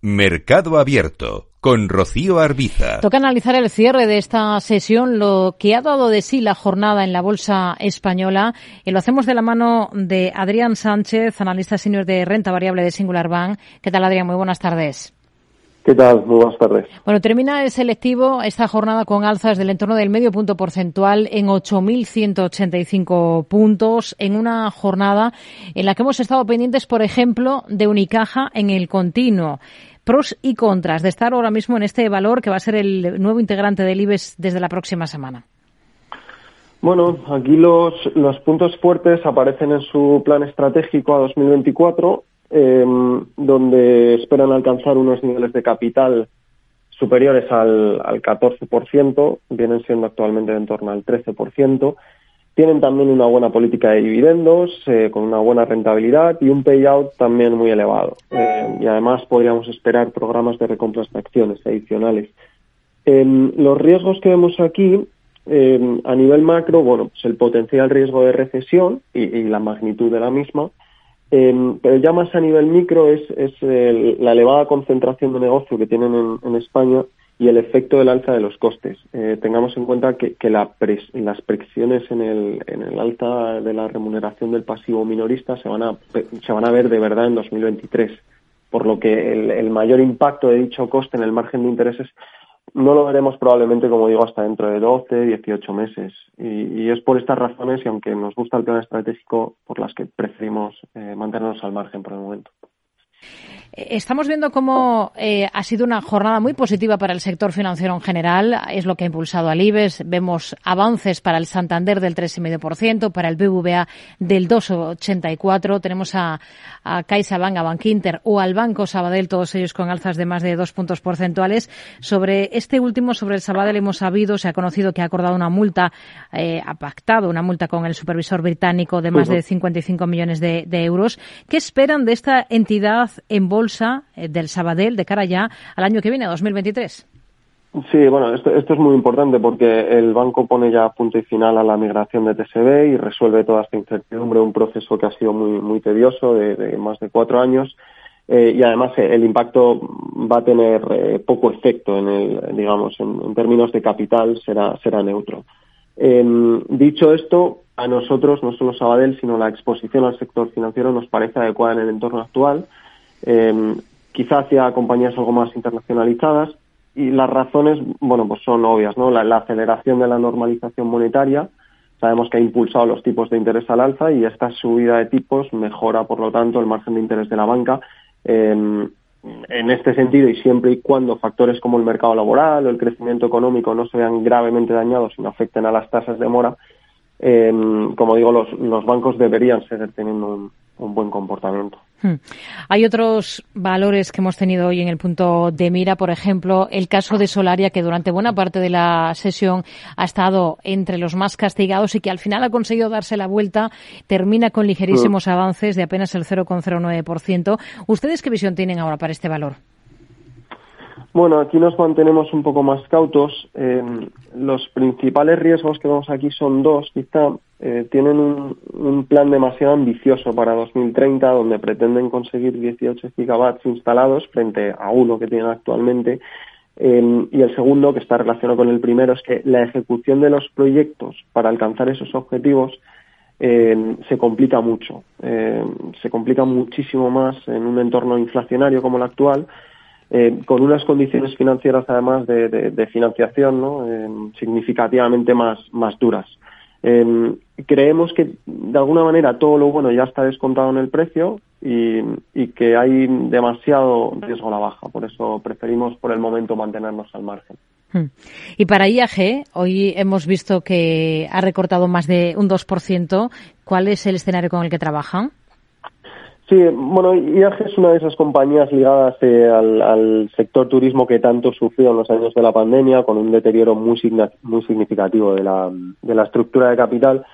[0.00, 3.00] Mercado Abierto con Rocío Arbiza.
[3.00, 7.02] Toca analizar el cierre de esta sesión, lo que ha dado de sí la jornada
[7.02, 12.06] en la Bolsa Española y lo hacemos de la mano de Adrián Sánchez, analista senior
[12.06, 13.58] de renta variable de Singular Bank.
[13.82, 14.28] ¿Qué tal, Adrián?
[14.28, 15.12] Muy buenas tardes.
[15.88, 16.26] ¿Qué tal?
[16.26, 16.86] Muy buenas tardes.
[17.06, 21.46] Bueno, termina el selectivo esta jornada con alzas del entorno del medio punto porcentual en
[21.46, 25.32] 8.185 puntos, en una jornada
[25.74, 29.60] en la que hemos estado pendientes, por ejemplo, de Unicaja en el continuo.
[30.08, 33.20] Pros y contras de estar ahora mismo en este valor que va a ser el
[33.22, 35.44] nuevo integrante del IBEX desde la próxima semana.
[36.80, 44.14] Bueno, aquí los, los puntos fuertes aparecen en su plan estratégico a 2024 Em, donde
[44.14, 46.28] esperan alcanzar unos niveles de capital
[46.88, 51.96] superiores al, al 14%, vienen siendo actualmente en torno al 13%.
[52.58, 57.16] Tienen también una buena política de dividendos, eh, con una buena rentabilidad y un payout
[57.16, 58.16] también muy elevado.
[58.32, 62.30] Eh, y además podríamos esperar programas de recompras de acciones adicionales.
[63.04, 65.06] Em, los riesgos que vemos aquí,
[65.46, 70.18] em, a nivel macro, bueno, pues el potencial riesgo de recesión y, la magnitud de
[70.18, 70.70] la misma,
[71.30, 73.20] Em, pero ya más a nivel micro es,
[73.60, 77.04] la elevada concentración de negocio que tienen en, España
[77.38, 78.98] y el efecto del alza de los costes.
[79.12, 84.50] Eh, tengamos en cuenta que, las presiones en el, en el alza de la remuneración
[84.50, 85.96] del pasivo minorista se van a,
[86.44, 88.12] se van a ver de verdad en 2023,
[88.70, 92.08] por lo que el, mayor impacto de dicho coste en el margen de intereses
[92.74, 96.12] no lo veremos probablemente, como digo, hasta dentro de 12, 18 meses.
[96.36, 100.04] Y, es por estas razones, y aunque nos gusta el plan estratégico, por las que
[100.04, 102.50] preferimos eh, mantenernos al margen por el momento.
[103.86, 108.00] Estamos viendo cómo eh, ha sido una jornada muy positiva para el sector financiero en
[108.00, 108.60] general.
[108.72, 110.02] Es lo que ha impulsado al IBEX.
[110.04, 113.86] Vemos avances para el Santander del 3,5%, para el BBVA
[114.18, 115.80] del 2,84%.
[115.80, 116.40] Tenemos a,
[116.82, 120.56] a CaixaBank, a Bankinter o al Banco Sabadell, todos ellos con alzas de más de
[120.56, 121.70] dos puntos porcentuales.
[122.00, 125.50] Sobre este último, sobre el Sabadell, hemos sabido, se ha conocido que ha acordado una
[125.50, 125.92] multa,
[126.32, 130.64] eh, ha pactado una multa con el supervisor británico de más de 55 millones de,
[130.66, 131.20] de euros.
[131.48, 134.04] ¿Qué esperan de esta entidad en bolsa?
[134.16, 137.06] Eh, del Sabadell de cara ya al año que viene, 2023?
[137.92, 141.58] Sí, bueno, esto, esto, es muy importante porque el banco pone ya punto y final
[141.58, 145.32] a la migración de TSB y resuelve toda esta incertidumbre, un proceso que ha sido
[145.32, 147.76] muy, muy tedioso de, más de cuatro años
[148.26, 153.34] eh, y además eh, el impacto va a tener poco efecto en el, digamos, en,
[153.34, 155.44] términos de capital será, será neutro.
[155.96, 161.06] Em, dicho esto, a nosotros, no solo Sabadell, sino la exposición al sector financiero nos
[161.06, 162.66] parece adecuada en el entorno actual
[163.22, 163.74] eh,
[164.12, 166.50] quizá hacia compañías algo más internacionalizadas
[166.94, 169.10] y las razones, bueno, pues son obvias, ¿no?
[169.10, 171.48] La, aceleración de la normalización monetaria,
[172.00, 175.52] sabemos que ha impulsado los tipos de interés al alza y esta subida de tipos
[175.52, 177.80] mejora, por lo tanto, el margen de interés de la banca.
[178.24, 178.88] Em,
[179.48, 183.26] en este sentido, y siempre y cuando factores como el mercado laboral o el crecimiento
[183.26, 186.56] económico no se vean gravemente dañados y no afecten a las tasas de mora,
[187.18, 191.78] em, como digo, los, los bancos deberían seguir teniendo un, un buen comportamiento.
[192.00, 192.14] Hmm.
[192.68, 196.86] Hay otros valores que hemos tenido hoy en el punto de mira, por ejemplo, el
[196.88, 199.64] caso de Solaria, que durante buena parte de la sesión
[199.96, 203.70] ha estado entre los más castigados y que al final ha conseguido darse la vuelta,
[204.06, 205.30] termina con ligerísimos hmm.
[205.30, 207.58] avances de apenas el 0,09%.
[207.86, 209.56] ¿Ustedes qué visión tienen ahora para este valor?
[211.12, 213.48] Bueno, aquí nos mantenemos un poco más cautos.
[213.54, 213.82] Eh,
[214.36, 217.30] los principales riesgos que vemos aquí son dos, quizá.
[217.60, 224.72] Eh, tienen un, plan demasiado ambicioso para 2030, donde pretenden conseguir 18 gigawatts instalados frente
[224.78, 226.20] a uno que tienen actualmente.
[226.76, 230.30] Eh, y el segundo, que está relacionado con el primero, es que la ejecución de
[230.30, 232.78] los proyectos para alcanzar esos objetivos
[233.40, 235.04] se complica mucho.
[235.20, 239.46] se complica muchísimo más en un entorno inflacionario como el actual
[240.10, 243.86] eh, con unas condiciones financieras además de, financiación ¿no?
[243.86, 244.08] Eh,
[244.38, 246.26] significativamente más, más duras.
[246.82, 247.34] Eh,
[247.66, 252.48] creemos que de alguna manera todo lo bueno ya está descontado en el precio y,
[252.54, 254.88] que hay demasiado riesgo a la baja.
[254.88, 257.56] Por eso preferimos por el momento mantenernos al margen.
[257.92, 258.06] Hmm.
[258.56, 263.30] Y para IAG, hoy hemos visto que ha recortado más de un 2%.
[263.64, 265.32] ¿Cuál es el escenario con el que trabajan?
[266.48, 271.52] Sí, bueno, IAG es una de esas compañías ligadas eh, al, sector turismo que tanto
[271.52, 276.14] sufrió en los años de la pandemia, con un deterioro muy, significativo de la, de
[276.14, 277.26] la estructura de capital.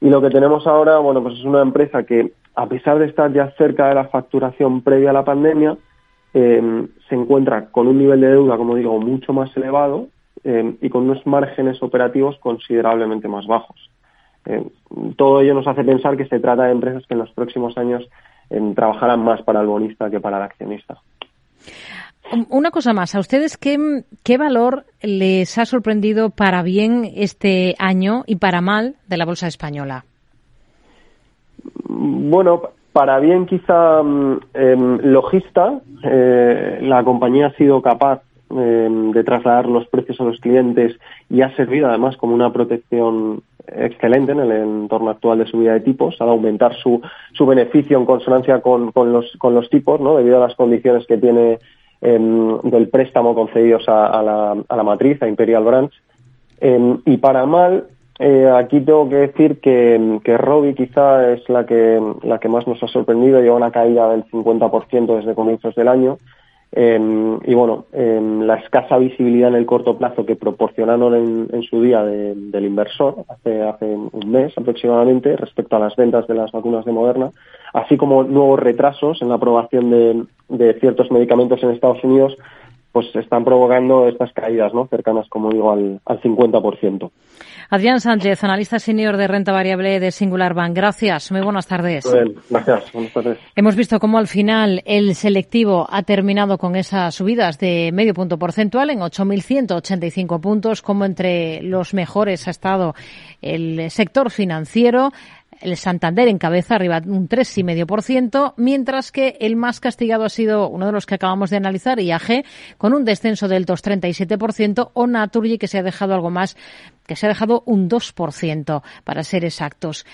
[0.00, 3.30] Y lo que tenemos ahora, bueno, pues es una empresa que, a pesar de estar
[3.30, 5.76] ya cerca de la facturación previa a la pandemia,
[6.32, 10.06] em, se encuentra con un nivel de deuda, como digo, mucho más elevado
[10.44, 13.90] em, y con unos márgenes operativos considerablemente más bajos.
[14.46, 14.64] Em,
[15.16, 18.08] todo ello nos hace pensar que se trata de empresas que en los próximos años
[18.74, 20.98] trabajarán más para el bonista que para el accionista.
[22.48, 28.24] una cosa más, ¿a ustedes qué, qué valor les ha sorprendido para bien este año
[28.26, 30.04] y para mal de la Bolsa Española?
[31.88, 32.62] Bueno,
[32.92, 38.22] para bien quizá mm, em, logista, eh, la compañía ha sido capaz
[38.58, 40.98] em, de trasladar los precios a los clientes
[41.30, 45.80] y ha servido además como una protección excelente en el entorno actual de subida de
[45.80, 47.00] tipos, al aumentar su,
[47.32, 50.16] su beneficio en consonancia con, con, los, con los tipos, ¿no?
[50.16, 51.58] debido a las condiciones que tiene
[52.00, 55.92] em, del préstamo concedidos a, la, a, la, matriz, a Imperial Branch.
[57.06, 57.86] y para mal,
[58.18, 62.66] eh, aquí tengo que decir que, que Robbie quizá es la que, la que más
[62.66, 66.18] nos ha sorprendido, lleva una caída del 50% desde comienzos del año.
[66.74, 71.82] Em, y bueno, em, la escasa visibilidad en el corto plazo que proporcionaron en, su
[71.82, 76.86] día del inversor hace, hace un mes aproximadamente respecto a las ventas de las vacunas
[76.86, 77.30] de Moderna,
[77.74, 82.38] así como nuevos retrasos en la aprobación de ciertos medicamentos en Estados Unidos,
[82.92, 84.86] pues están provocando estas caídas, ¿no?
[84.86, 87.10] Cercanas, como digo, al, al 50%.
[87.70, 90.76] Adrián Sánchez, analista senior de renta variable de Singular Bank.
[90.76, 91.32] Gracias.
[91.32, 92.04] Muy buenas tardes.
[92.50, 92.92] gracias.
[92.92, 93.38] Buenas tardes.
[93.56, 98.38] Hemos visto cómo al final el selectivo ha terminado con esas subidas de medio punto
[98.38, 102.94] porcentual en 8.185 puntos, como entre los mejores ha estado
[103.40, 105.10] el sector financiero
[105.62, 110.86] el Santander en cabeza arriba un 3,5%, mientras que el más castigado ha sido uno
[110.86, 112.44] de los que acabamos de analizar, IAG,
[112.78, 116.56] con un descenso del 2,37%, o Naturgy, que se ha dejado algo más,
[117.06, 120.04] que se ha dejado un 2%, para ser exactos.